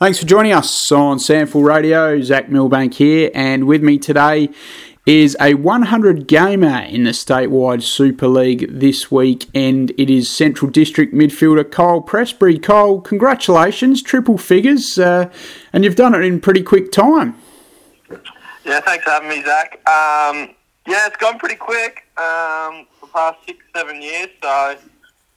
Thanks 0.00 0.18
for 0.18 0.26
joining 0.26 0.52
us 0.52 0.90
on 0.90 1.18
SANFL 1.18 1.64
Radio. 1.64 2.20
Zach 2.20 2.48
Milbank 2.48 2.94
here, 2.94 3.30
and 3.32 3.68
with 3.68 3.80
me 3.80 3.96
today 3.96 4.48
is 5.06 5.36
a 5.40 5.54
100 5.54 6.26
gamer 6.26 6.80
in 6.80 7.04
the 7.04 7.10
statewide 7.10 7.80
Super 7.80 8.26
League 8.26 8.66
this 8.68 9.12
week, 9.12 9.46
and 9.54 9.92
it 9.96 10.10
is 10.10 10.28
Central 10.28 10.68
District 10.68 11.14
midfielder 11.14 11.70
Kyle 11.70 12.02
Pressbury. 12.02 12.60
Kyle, 12.60 13.00
congratulations, 13.00 14.02
triple 14.02 14.36
figures, 14.36 14.98
uh, 14.98 15.30
and 15.72 15.84
you've 15.84 15.94
done 15.94 16.12
it 16.12 16.24
in 16.24 16.40
pretty 16.40 16.64
quick 16.64 16.90
time. 16.90 17.36
Yeah, 18.64 18.80
thanks 18.80 19.04
for 19.04 19.10
having 19.10 19.28
me, 19.28 19.44
Zach. 19.44 19.74
Um, 19.88 20.56
yeah, 20.88 21.06
it's 21.06 21.18
gone 21.18 21.38
pretty 21.38 21.54
quick 21.54 22.04
um, 22.16 22.88
the 23.00 23.06
past 23.12 23.38
six, 23.46 23.64
seven 23.72 24.02
years, 24.02 24.26
so 24.42 24.76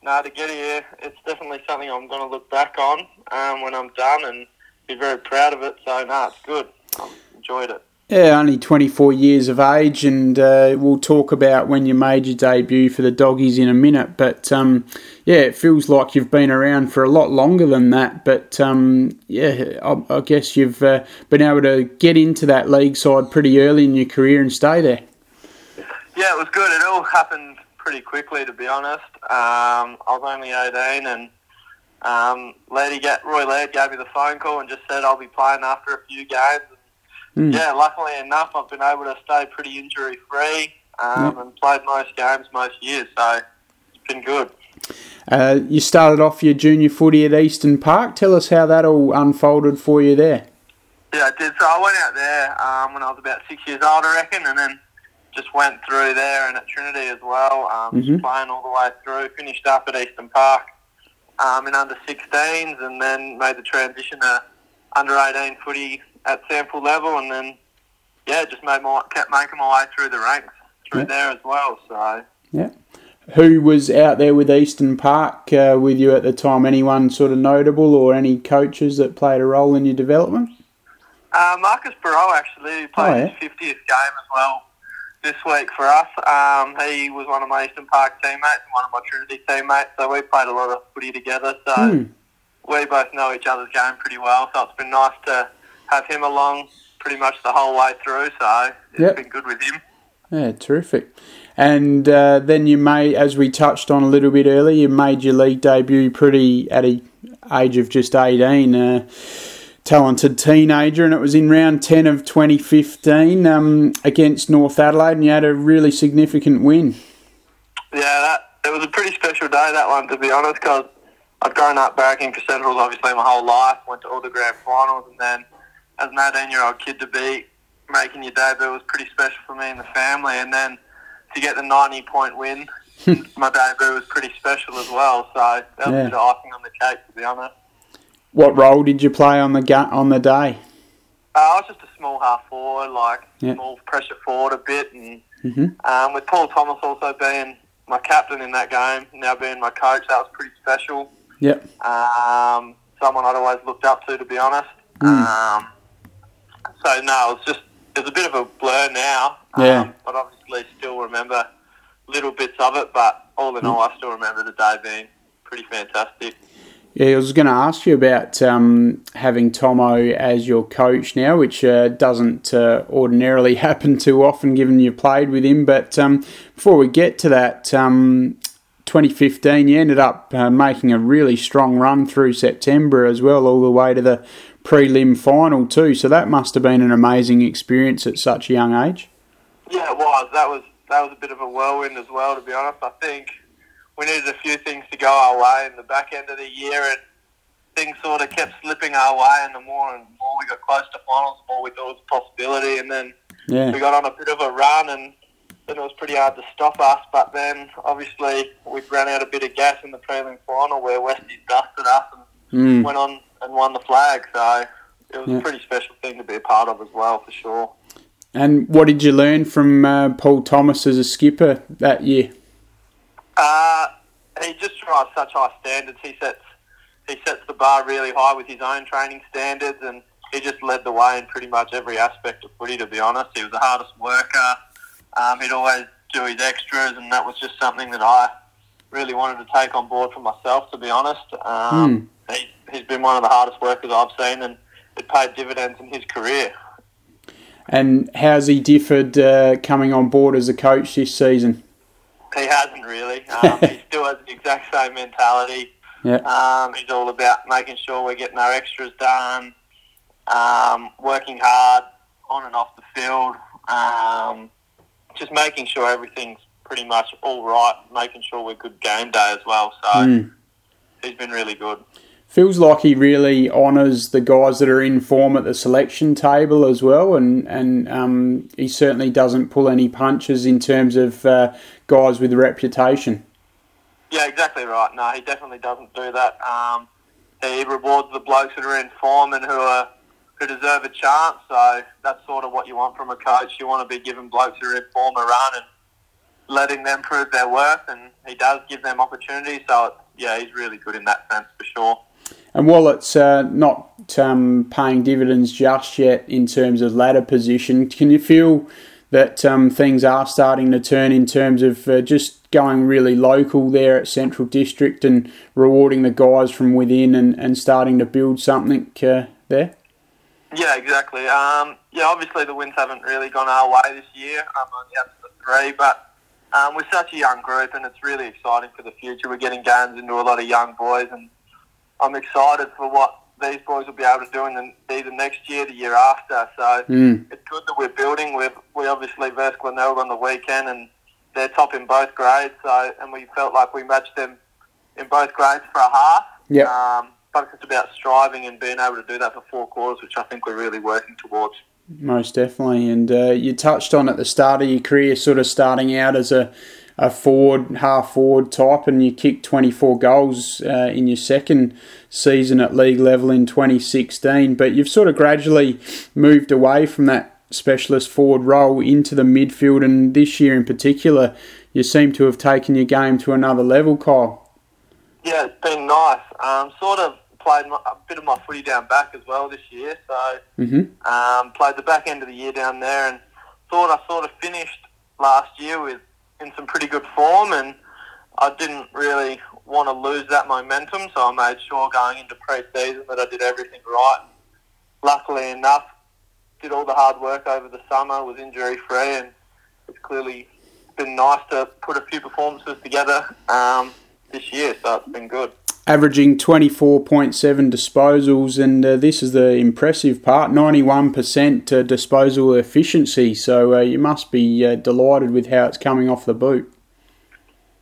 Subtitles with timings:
[0.08, 3.02] no, to get here, it's definitely something I'm going to look back on
[3.32, 4.48] um, when I'm done and
[4.88, 5.76] be very proud of it.
[5.84, 6.68] So, no, it's good.
[6.98, 7.84] I've enjoyed it.
[8.08, 12.38] Yeah, only 24 years of age, and uh, we'll talk about when you made your
[12.38, 14.16] debut for the Doggies in a minute.
[14.16, 14.86] But um,
[15.26, 18.24] yeah, it feels like you've been around for a lot longer than that.
[18.24, 22.96] But um, yeah, I, I, guess you've uh, been able to get into that league
[22.96, 25.02] side pretty early in your career and stay there.
[26.16, 26.72] Yeah, it was good.
[26.72, 27.57] It all happened
[27.88, 29.06] pretty quickly, to be honest.
[29.30, 31.30] Um, I was only 18, and
[32.02, 35.28] um, Lady get, Roy Laird gave me the phone call and just said I'll be
[35.28, 36.64] playing after a few games.
[37.38, 37.54] Mm.
[37.54, 41.38] Yeah, luckily enough, I've been able to stay pretty injury free um, yep.
[41.38, 43.40] and played most games most years, so
[43.94, 44.52] it's been good.
[45.32, 48.18] Uh, you started off your junior footy at Easton Park.
[48.18, 50.48] Tell us how that all unfolded for you there.
[51.14, 51.54] Yeah, I did.
[51.58, 54.46] So I went out there um, when I was about six years old, I reckon,
[54.46, 54.78] and then
[55.36, 58.18] just went through there and at Trinity as well, um, mm-hmm.
[58.20, 59.30] playing all the way through.
[59.36, 60.64] Finished up at Easton Park
[61.40, 64.44] um, in under 16s, and then made the transition to
[64.96, 67.58] under 18 footy at SANFL level, and then
[68.28, 70.54] yeah, just made my kept making my way through the ranks
[70.92, 71.80] through there as well.
[71.88, 72.70] So yeah.
[73.36, 76.66] Who was out there with Easton Park uh, with you at the time?
[76.66, 80.50] Anyone sort of notable, or any coaches that played a role in your development?
[81.34, 83.28] Uh, Marcus Barreau actually played oh, yeah.
[83.28, 84.64] his 50th game as well
[85.28, 86.08] this week for us.
[86.26, 89.90] Um, he was one of my Easton Park teammates and one of my Trinity teammates,
[90.00, 91.54] so we played a lot of footy together.
[91.68, 92.10] So mm.
[92.68, 94.50] we both know each other's game pretty well.
[94.56, 95.50] So it's been nice to
[95.88, 96.70] have him along
[97.00, 98.30] pretty much the whole way through.
[98.40, 99.18] So it's yep.
[99.18, 99.82] been good with him.
[100.32, 101.14] Yeah, terrific.
[101.58, 105.24] And uh, then you made, as we touched on a little bit earlier, you made
[105.26, 107.02] your league debut pretty at a
[107.52, 108.76] age of just eighteen.
[108.76, 109.08] Uh,
[109.88, 115.24] talented teenager, and it was in round 10 of 2015 um, against North Adelaide, and
[115.24, 116.94] you had a really significant win.
[117.94, 120.84] Yeah, that, it was a pretty special day, that one, to be honest, because
[121.42, 124.58] I'd grown up barracking for Centrals obviously my whole life, went to all the grand
[124.58, 125.46] finals, and then
[126.00, 127.46] as an 18 year old kid to be
[127.90, 130.78] making your debut was pretty special for me and the family, and then
[131.34, 132.68] to get the 90 point win,
[133.38, 136.02] my debut was pretty special as well, so that was yeah.
[136.02, 137.56] a bit of icing on the cake, to be honest.
[138.38, 140.60] What role did you play on the gut on the day?
[141.34, 143.56] Uh, I was just a small half forward, like yep.
[143.56, 145.92] small pressure forward a bit, and mm-hmm.
[145.92, 150.04] um, with Paul Thomas also being my captain in that game, now being my coach,
[150.10, 151.12] that was pretty special.
[151.40, 151.64] Yep.
[151.84, 154.70] Um, someone I'd always looked up to, to be honest.
[155.00, 155.26] Mm.
[155.26, 155.68] Um,
[156.86, 157.62] so no, it's just
[157.96, 159.38] it's a bit of a blur now.
[159.58, 159.82] Yeah.
[159.82, 161.44] Um, but obviously, still remember
[162.08, 162.94] little bits of it.
[162.94, 163.68] But all in mm.
[163.68, 165.08] all, I still remember the day being
[165.44, 166.36] pretty fantastic.
[167.00, 171.38] Yeah, I was going to ask you about um, having Tomo as your coach now,
[171.38, 175.64] which uh, doesn't uh, ordinarily happen too often given you played with him.
[175.64, 176.26] But um,
[176.56, 178.40] before we get to that, um,
[178.86, 183.62] 2015, you ended up uh, making a really strong run through September as well, all
[183.62, 184.26] the way to the
[184.64, 185.94] prelim final too.
[185.94, 189.08] So that must have been an amazing experience at such a young age.
[189.70, 190.30] Yeah, it was.
[190.34, 192.34] That was that was a bit of a whirlwind as well.
[192.34, 193.28] To be honest, I think
[193.98, 196.50] we needed a few things to go our way in the back end of the
[196.50, 197.00] year, and
[197.76, 199.38] things sort of kept slipping our way.
[199.42, 201.96] And the more and more we got close to finals, the more we thought it
[201.96, 202.78] was a possibility.
[202.80, 203.14] And then
[203.48, 203.72] yeah.
[203.72, 205.14] we got on a bit of a run, and
[205.68, 207.00] then it was pretty hard to stop us.
[207.12, 211.00] But then obviously we ran out a bit of gas in the prelim final where
[211.00, 212.04] Westies dusted us
[212.52, 212.84] and mm.
[212.84, 214.28] went on and won the flag.
[214.34, 214.66] So
[215.14, 215.38] it was yeah.
[215.38, 217.74] a pretty special thing to be a part of as well, for sure.
[218.34, 222.32] And what did you learn from uh, Paul Thomas as a skipper that year?
[223.38, 223.88] Uh,
[224.44, 225.98] he just drives such high standards.
[226.02, 226.42] He sets
[227.08, 230.02] he sets the bar really high with his own training standards, and
[230.34, 232.78] he just led the way in pretty much every aspect of footy.
[232.78, 234.56] To be honest, he was the hardest worker.
[235.16, 238.30] Um, he'd always do his extras, and that was just something that I
[238.92, 240.70] really wanted to take on board for myself.
[240.72, 242.36] To be honest, um, mm.
[242.36, 244.58] he, he's been one of the hardest workers I've seen, and
[244.98, 246.54] it paid dividends in his career.
[247.70, 251.64] And how's he differed uh, coming on board as a coach this season?
[252.36, 253.28] He hasn't really.
[253.30, 255.72] Um, he still has the exact same mentality.
[256.04, 256.18] Yeah.
[256.18, 259.54] Um, he's all about making sure we're getting our extras done,
[260.28, 261.84] um, working hard
[262.30, 263.36] on and off the field,
[263.68, 264.50] um,
[265.16, 269.46] just making sure everything's pretty much all right, making sure we're good game day as
[269.46, 269.74] well.
[269.84, 270.32] So mm.
[271.02, 271.80] he's been really good.
[272.28, 276.66] feels like he really honours the guys that are in form at the selection table
[276.66, 281.54] as well, and and um, he certainly doesn't pull any punches in terms of uh,
[281.88, 283.26] guys with reputation.
[284.12, 284.90] Yeah, exactly right.
[284.94, 286.40] No, he definitely doesn't do that.
[286.42, 286.88] Um,
[287.42, 289.90] he rewards the blokes that are in form and who are
[290.36, 291.38] who deserve a chance.
[291.50, 293.54] So that's sort of what you want from a coach.
[293.60, 295.64] You want to be giving blokes who are in form a run and
[296.48, 299.62] letting them prove their worth, and he does give them opportunities.
[299.68, 302.00] So yeah, he's really good in that sense for sure.
[302.54, 307.88] And while it's uh, not um, paying dividends just yet in terms of ladder position,
[307.88, 308.68] can you feel
[309.10, 313.70] that um, things are starting to turn in terms of uh, just going really local
[313.70, 318.40] there at Central District and rewarding the guys from within and, and starting to build
[318.40, 319.76] something uh, there?
[320.56, 321.28] Yeah, exactly.
[321.28, 324.40] Um, yeah, obviously the wins haven't really gone our way this year.
[324.40, 326.14] Um, only up to three, but
[326.54, 329.30] um, we're such a young group, and it's really exciting for the future.
[329.30, 331.30] We're getting games into a lot of young boys, and
[332.00, 335.50] I'm excited for what these boys will be able to do in the, either next
[335.50, 336.50] year, the year after.
[336.58, 337.26] So mm.
[337.32, 338.36] it's good that we're building.
[338.36, 340.90] We've we obviously versed Glenelg on the weekend, and
[341.36, 342.54] they're top in both grades.
[342.64, 344.38] So and we felt like we matched them
[344.98, 346.24] in both grades for a half.
[346.50, 346.64] Yeah.
[346.64, 350.18] Um, but it's about striving and being able to do that for four quarters, which
[350.18, 351.56] I think we're really working towards.
[351.88, 352.90] Most definitely.
[352.90, 356.16] And uh, you touched on at the start of your career, sort of starting out
[356.16, 356.52] as a,
[356.98, 361.78] a forward, half forward type, and you kicked 24 goals uh, in your second
[362.10, 364.56] season at league level in 2016.
[364.56, 365.80] But you've sort of gradually
[366.16, 371.36] moved away from that specialist forward role into the midfield, and this year in particular,
[371.72, 374.50] you seem to have taken your game to another level, Kyle.
[375.24, 376.22] Yeah, it's been nice.
[376.44, 379.62] Um, sort of played my, a bit of my footy down back as well this
[379.70, 379.98] year.
[380.08, 381.08] So mm-hmm.
[381.08, 383.20] um, played the back end of the year down there, and
[383.70, 384.80] thought I sort of finished
[385.20, 386.02] last year with
[386.42, 387.76] in some pretty good form, and
[388.38, 393.04] I didn't really want to lose that momentum, so I made sure going into pre-season
[393.10, 394.26] that I did everything right.
[395.04, 395.86] Luckily enough,
[396.62, 399.30] did all the hard work over the summer, was injury free, and
[399.88, 400.48] it's clearly
[400.98, 403.94] been nice to put a few performances together um,
[404.32, 405.52] this year, so it's been good
[405.88, 413.34] averaging 24.7 disposals, and uh, this is the impressive part 91% uh, disposal efficiency.
[413.34, 416.72] So uh, you must be uh, delighted with how it's coming off the boot.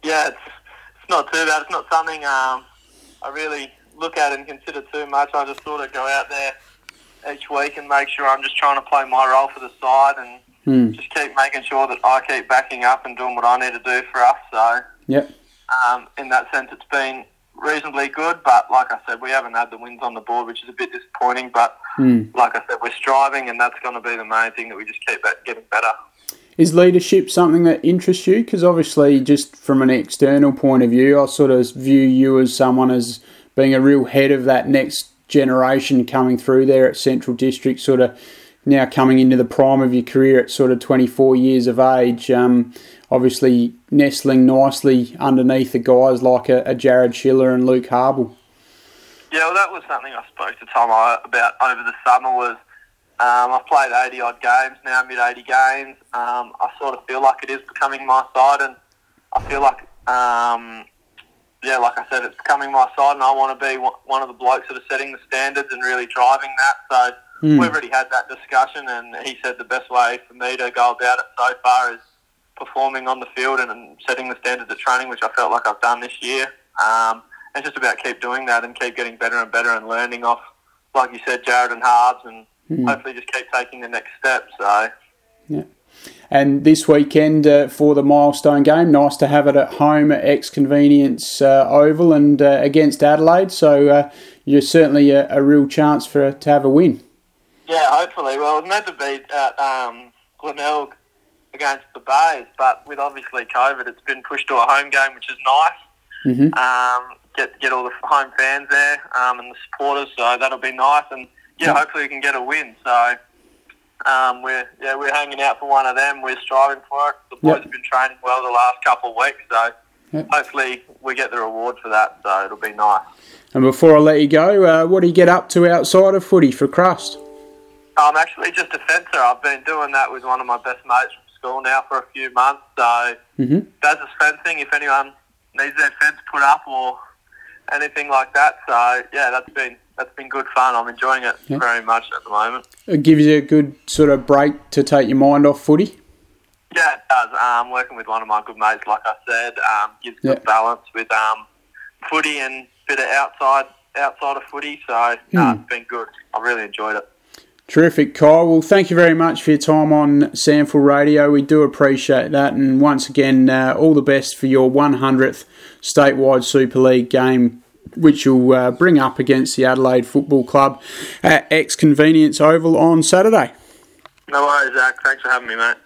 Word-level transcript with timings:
Yeah, 0.03 0.27
it's, 0.27 0.37
it's 1.01 1.09
not 1.09 1.33
too 1.33 1.45
bad. 1.45 1.63
It's 1.63 1.71
not 1.71 1.87
something 1.91 2.23
um, 2.23 2.63
I 3.23 3.31
really 3.33 3.71
look 3.97 4.17
at 4.17 4.37
and 4.37 4.47
consider 4.47 4.83
too 4.93 5.07
much. 5.07 5.31
I 5.33 5.43
just 5.45 5.63
sort 5.63 5.81
of 5.81 5.91
go 5.91 6.07
out 6.07 6.29
there 6.29 6.53
each 7.33 7.49
week 7.49 7.77
and 7.77 7.87
make 7.87 8.07
sure 8.09 8.27
I'm 8.27 8.43
just 8.43 8.55
trying 8.55 8.75
to 8.75 8.87
play 8.87 9.03
my 9.09 9.27
role 9.27 9.47
for 9.47 9.61
the 9.61 9.71
side 9.81 10.13
and 10.19 10.39
hmm. 10.63 10.91
just 10.91 11.09
keep 11.09 11.31
making 11.35 11.63
sure 11.63 11.87
that 11.87 11.97
I 12.03 12.21
keep 12.27 12.47
backing 12.47 12.83
up 12.83 13.07
and 13.07 13.17
doing 13.17 13.35
what 13.35 13.45
I 13.45 13.57
need 13.57 13.73
to 13.73 13.83
do 13.83 14.05
for 14.11 14.21
us. 14.21 14.35
So, 14.51 14.79
yep. 15.07 15.31
Um, 15.87 16.07
in 16.19 16.29
that 16.29 16.53
sense, 16.53 16.69
it's 16.71 16.85
been 16.91 17.25
reasonably 17.57 18.07
good, 18.07 18.39
but 18.43 18.69
like 18.71 18.91
I 18.91 18.99
said, 19.07 19.21
we 19.21 19.29
haven't 19.29 19.53
had 19.53 19.71
the 19.71 19.77
wins 19.77 19.99
on 20.01 20.13
the 20.13 20.21
board, 20.21 20.47
which 20.47 20.63
is 20.63 20.69
a 20.69 20.73
bit 20.73 20.91
disappointing. 20.91 21.51
But 21.53 21.77
mm. 21.97 22.33
like 22.35 22.55
I 22.55 22.61
said, 22.69 22.77
we're 22.81 22.91
striving, 22.91 23.49
and 23.49 23.59
that's 23.59 23.79
going 23.81 23.95
to 23.95 24.01
be 24.01 24.15
the 24.15 24.25
main 24.25 24.51
thing 24.51 24.69
that 24.69 24.75
we 24.75 24.85
just 24.85 25.05
keep 25.05 25.19
getting 25.45 25.63
better. 25.71 25.91
Is 26.57 26.73
leadership 26.73 27.29
something 27.29 27.63
that 27.63 27.83
interests 27.83 28.27
you? 28.27 28.37
Because 28.37 28.63
obviously, 28.63 29.19
just 29.19 29.55
from 29.55 29.81
an 29.81 29.89
external 29.89 30.53
point 30.53 30.83
of 30.83 30.89
view, 30.89 31.21
I 31.21 31.25
sort 31.25 31.51
of 31.51 31.73
view 31.73 32.01
you 32.01 32.39
as 32.39 32.55
someone 32.55 32.91
as 32.91 33.19
being 33.55 33.73
a 33.73 33.81
real 33.81 34.05
head 34.05 34.31
of 34.31 34.45
that 34.45 34.69
next 34.69 35.11
generation 35.27 36.05
coming 36.05 36.37
through 36.37 36.65
there 36.65 36.87
at 36.89 36.97
Central 36.97 37.35
District, 37.35 37.79
sort 37.79 37.99
of 37.99 38.19
now 38.65 38.85
coming 38.85 39.19
into 39.19 39.38
the 39.38 39.45
prime 39.45 39.81
of 39.81 39.94
your 39.94 40.03
career 40.03 40.39
at 40.39 40.50
sort 40.50 40.71
of 40.71 40.79
24 40.79 41.35
years 41.35 41.67
of 41.67 41.79
age. 41.79 42.31
Um, 42.31 42.73
obviously 43.12 43.73
nestling 43.91 44.45
nicely 44.45 45.15
underneath 45.19 45.71
the 45.71 45.79
guys 45.79 46.21
like 46.21 46.50
a, 46.50 46.63
a 46.63 46.75
Jared 46.75 47.15
Schiller 47.15 47.53
and 47.53 47.65
Luke 47.65 47.85
Harble. 47.85 48.35
Yeah, 49.31 49.39
well, 49.39 49.53
that 49.53 49.71
was 49.71 49.83
something 49.88 50.13
I 50.13 50.25
spoke 50.27 50.57
to 50.59 50.65
Tom 50.73 50.89
about 51.23 51.53
over 51.62 51.83
the 51.83 51.94
summer. 52.06 52.31
Was 52.31 52.57
um, 53.19 53.51
I've 53.51 53.65
played 53.65 53.91
80 53.91 54.21
odd 54.21 54.41
games 54.41 54.77
now, 54.85 55.03
mid 55.03 55.19
80 55.19 55.44
games. 55.44 55.97
Um, 56.13 56.53
I 56.59 56.69
sort 56.79 56.95
of 56.97 57.06
feel 57.06 57.21
like 57.21 57.44
it 57.44 57.50
is 57.50 57.59
becoming 57.67 58.06
my 58.06 58.23
side, 58.35 58.62
and 58.62 58.75
I 59.33 59.41
feel 59.44 59.62
like, 59.62 59.81
um, 60.07 60.85
yeah, 61.63 61.77
like 61.77 61.97
I 61.97 62.06
said, 62.09 62.23
it's 62.23 62.38
becoming 62.38 62.71
my 62.71 62.88
side, 62.95 63.15
and 63.15 63.23
I 63.23 63.33
want 63.33 63.59
to 63.59 63.65
be 63.65 63.75
one 63.77 64.21
of 64.21 64.27
the 64.27 64.33
blokes 64.33 64.67
that 64.69 64.77
are 64.77 64.85
setting 64.89 65.12
the 65.12 65.19
standards 65.27 65.69
and 65.71 65.81
really 65.83 66.06
driving 66.06 66.51
that. 66.57 66.75
So 66.89 67.15
mm. 67.41 67.59
we've 67.59 67.71
already 67.71 67.89
had 67.89 68.07
that 68.11 68.27
discussion, 68.29 68.86
and 68.88 69.15
he 69.25 69.38
said 69.43 69.57
the 69.57 69.65
best 69.65 69.89
way 69.89 70.19
for 70.27 70.33
me 70.33 70.57
to 70.57 70.71
go 70.71 70.91
about 70.91 71.19
it 71.19 71.25
so 71.38 71.53
far 71.63 71.93
is 71.93 72.00
performing 72.55 73.07
on 73.07 73.19
the 73.19 73.27
field 73.36 73.60
and, 73.60 73.98
setting 74.07 74.29
the 74.29 74.38
standards 74.41 74.71
of 74.71 74.77
training, 74.77 75.10
which 75.10 75.19
I 75.24 75.29
felt 75.29 75.51
like 75.51 75.67
I've 75.67 75.81
done 75.81 76.00
this 76.00 76.21
year. 76.21 76.48
Um, 76.83 77.24
and 77.53 77.63
just 77.63 77.77
about 77.77 77.98
keep 77.98 78.21
doing 78.21 78.45
that 78.48 78.63
and 78.63 78.77
keep 78.77 78.95
getting 78.95 79.15
better 79.15 79.38
and 79.38 79.51
better 79.51 79.69
and 79.69 79.88
learning 79.88 80.24
off, 80.24 80.41
like 80.93 81.12
you 81.13 81.19
said, 81.25 81.43
Jared 81.45 81.71
and 81.71 81.81
Harbs, 81.83 82.21
and 82.25 82.45
mm. 82.69 82.88
hopefully 82.88 83.13
just 83.13 83.31
keep 83.31 83.45
taking 83.53 83.81
the 83.81 83.88
next 83.88 84.10
step. 84.19 84.48
So, 84.60 84.89
yeah. 85.48 85.63
And 86.29 86.63
this 86.63 86.88
weekend 86.88 87.48
uh, 87.48 87.67
for 87.67 87.95
the 87.95 88.03
milestone 88.03 88.63
game, 88.63 88.91
nice 88.91 89.15
to 89.17 89.27
have 89.27 89.48
it 89.48 89.55
at 89.55 89.74
home 89.75 90.12
at 90.12 90.25
X 90.25 90.50
Convenience 90.50 91.41
uh, 91.41 91.67
Oval 91.69 92.13
and 92.13 92.41
uh, 92.41 92.60
against 92.62 93.03
Adelaide. 93.03 93.51
So 93.51 93.88
uh, 93.88 94.12
you're 94.43 94.62
certainly 94.62 95.12
a, 95.12 95.27
a, 95.29 95.41
real 95.41 95.67
chance 95.67 96.05
for 96.05 96.31
to 96.31 96.50
have 96.50 96.65
a 96.65 96.69
win. 96.69 97.01
Yeah, 97.67 97.88
hopefully. 97.89 98.38
Well, 98.38 98.60
it's 98.60 98.67
meant 98.67 98.88
to 98.88 98.93
be 98.93 99.22
at 99.34 99.60
um, 99.60 100.12
Glenelg 100.39 100.95
against 101.53 101.86
the 101.93 102.00
Bays, 102.00 102.45
but 102.57 102.86
with 102.88 103.00
obviously 103.00 103.45
COVID, 103.45 103.88
it's 103.88 104.01
been 104.01 104.22
pushed 104.24 104.48
to 104.50 104.55
a 104.55 104.65
home 104.67 104.89
game, 104.89 105.15
which 105.15 105.29
is 105.29 105.38
nice. 105.45 106.36
Mm-hmm. 106.36 106.53
Um, 106.53 107.17
get 107.38 107.60
get 107.60 107.72
all 107.72 107.84
the 107.84 107.91
home 108.03 108.31
fans 108.38 108.67
there 108.69 109.01
um, 109.17 109.39
and 109.39 109.51
the 109.51 109.55
supporters, 109.65 110.10
so 110.17 110.38
that'll 110.39 110.57
be 110.57 110.72
nice. 110.72 111.05
And 111.12 111.27
yeah, 111.60 111.67
yep. 111.67 111.77
hopefully 111.77 112.03
we 112.03 112.10
can 112.10 112.22
get 112.22 112.36
a 112.36 112.41
win. 112.41 112.75
So 112.84 113.15
um, 114.05 114.41
we're 114.41 114.67
yeah 114.81 114.95
we're 114.95 115.13
hanging 115.13 115.41
out 115.41 115.60
for 115.60 115.69
one 115.69 115.86
of 115.86 115.95
them. 115.95 116.22
We're 116.22 116.39
striving 116.41 116.84
for 116.89 117.10
it. 117.10 117.15
The 117.29 117.36
boys 117.38 117.53
yep. 117.53 117.63
have 117.63 117.72
been 117.72 117.84
training 117.84 118.17
well 118.24 118.43
the 118.43 118.51
last 118.51 118.84
couple 118.84 119.12
of 119.12 119.17
weeks, 119.17 119.41
so 119.51 119.69
yep. 120.13 120.27
hopefully 120.31 120.84
we 121.01 121.15
get 121.15 121.31
the 121.31 121.38
reward 121.38 121.77
for 121.81 121.89
that. 121.89 122.19
So 122.24 122.45
it'll 122.45 122.57
be 122.57 122.74
nice. 122.74 123.05
And 123.53 123.63
before 123.63 123.95
I 123.95 124.00
let 124.00 124.19
you 124.19 124.27
go, 124.27 124.65
uh, 124.65 124.88
what 124.88 125.01
do 125.01 125.07
you 125.07 125.13
get 125.13 125.29
up 125.29 125.50
to 125.50 125.67
outside 125.67 126.15
of 126.15 126.24
footy 126.24 126.51
for 126.51 126.67
crust? 126.67 127.17
I'm 127.97 128.17
actually 128.17 128.51
just 128.51 128.73
a 128.73 128.79
fencer. 128.87 129.17
I've 129.17 129.41
been 129.41 129.63
doing 129.63 129.91
that 129.93 130.11
with 130.11 130.23
one 130.23 130.41
of 130.41 130.47
my 130.47 130.57
best 130.57 130.85
mates 130.85 131.13
from 131.13 131.23
school 131.35 131.61
now 131.61 131.83
for 131.87 131.99
a 131.99 132.05
few 132.13 132.31
months. 132.33 132.61
So 132.77 133.15
mm-hmm. 133.39 133.59
that's 133.81 134.01
a 134.01 134.09
fencing 134.19 134.59
if 134.59 134.73
anyone 134.73 135.13
needs 135.55 135.77
their 135.77 135.91
fence 136.01 136.17
put 136.31 136.41
up 136.41 136.67
or 136.67 136.99
anything 137.71 138.09
like 138.09 138.33
that. 138.33 138.57
So 138.67 139.03
yeah, 139.13 139.29
that's 139.31 139.49
been 139.51 139.77
that's 139.97 140.13
been 140.15 140.29
good 140.29 140.45
fun. 140.53 140.75
I'm 140.75 140.87
enjoying 140.87 141.23
it 141.23 141.35
yeah. 141.47 141.57
very 141.57 141.83
much 141.83 142.03
at 142.15 142.23
the 142.23 142.29
moment. 142.29 142.67
It 142.85 143.03
gives 143.03 143.25
you 143.25 143.37
a 143.37 143.41
good 143.41 143.75
sort 143.87 144.09
of 144.09 144.25
break 144.25 144.69
to 144.71 144.83
take 144.83 145.07
your 145.07 145.17
mind 145.17 145.47
off 145.47 145.61
footy. 145.61 145.97
Yeah, 146.75 146.95
it 146.95 147.01
does. 147.09 147.29
Um, 147.39 147.71
working 147.71 147.95
with 147.95 148.07
one 148.07 148.21
of 148.21 148.27
my 148.27 148.43
good 148.45 148.57
mates, 148.57 148.83
like 148.85 148.99
I 149.05 149.13
said, 149.27 149.53
um, 149.59 149.91
gives 150.03 150.17
yeah. 150.21 150.33
good 150.33 150.43
balance 150.43 150.81
with 150.93 151.09
um, 151.13 151.45
footy 152.09 152.39
and 152.39 152.67
bit 152.87 152.99
of 152.99 153.05
outside 153.05 153.65
outside 153.97 154.37
of 154.37 154.43
footy. 154.43 154.81
So 154.85 155.15
no, 155.31 155.51
it's 155.51 155.69
been 155.69 155.83
good. 155.83 156.09
I 156.33 156.41
really 156.41 156.63
enjoyed 156.63 156.97
it. 156.97 157.09
Terrific, 157.67 158.13
Kyle. 158.13 158.48
Well, 158.48 158.62
thank 158.62 158.91
you 158.91 158.95
very 158.95 159.15
much 159.15 159.41
for 159.41 159.51
your 159.51 159.60
time 159.60 159.91
on 159.91 160.22
SANFL 160.34 160.86
Radio. 160.86 161.31
We 161.31 161.41
do 161.41 161.63
appreciate 161.63 162.31
that. 162.31 162.53
And 162.53 162.79
once 162.79 163.10
again, 163.10 163.50
uh, 163.50 163.74
all 163.77 163.95
the 163.95 164.03
best 164.03 164.38
for 164.38 164.45
your 164.45 164.69
100th 164.69 165.45
statewide 165.81 166.43
Super 166.43 166.79
League 166.79 167.10
game, 167.10 167.63
which 167.98 168.24
you'll 168.24 168.53
uh, 168.53 168.69
bring 168.69 169.00
up 169.00 169.17
against 169.17 169.55
the 169.55 169.65
Adelaide 169.65 170.05
Football 170.05 170.43
Club 170.43 170.79
at 171.24 171.51
X 171.51 171.75
Convenience 171.75 172.39
Oval 172.39 172.77
on 172.77 173.01
Saturday. 173.01 173.51
No 174.29 174.45
worries, 174.45 174.75
Zach. 174.75 174.95
Thanks 175.03 175.24
for 175.24 175.29
having 175.29 175.48
me, 175.48 175.55
mate. 175.55 175.77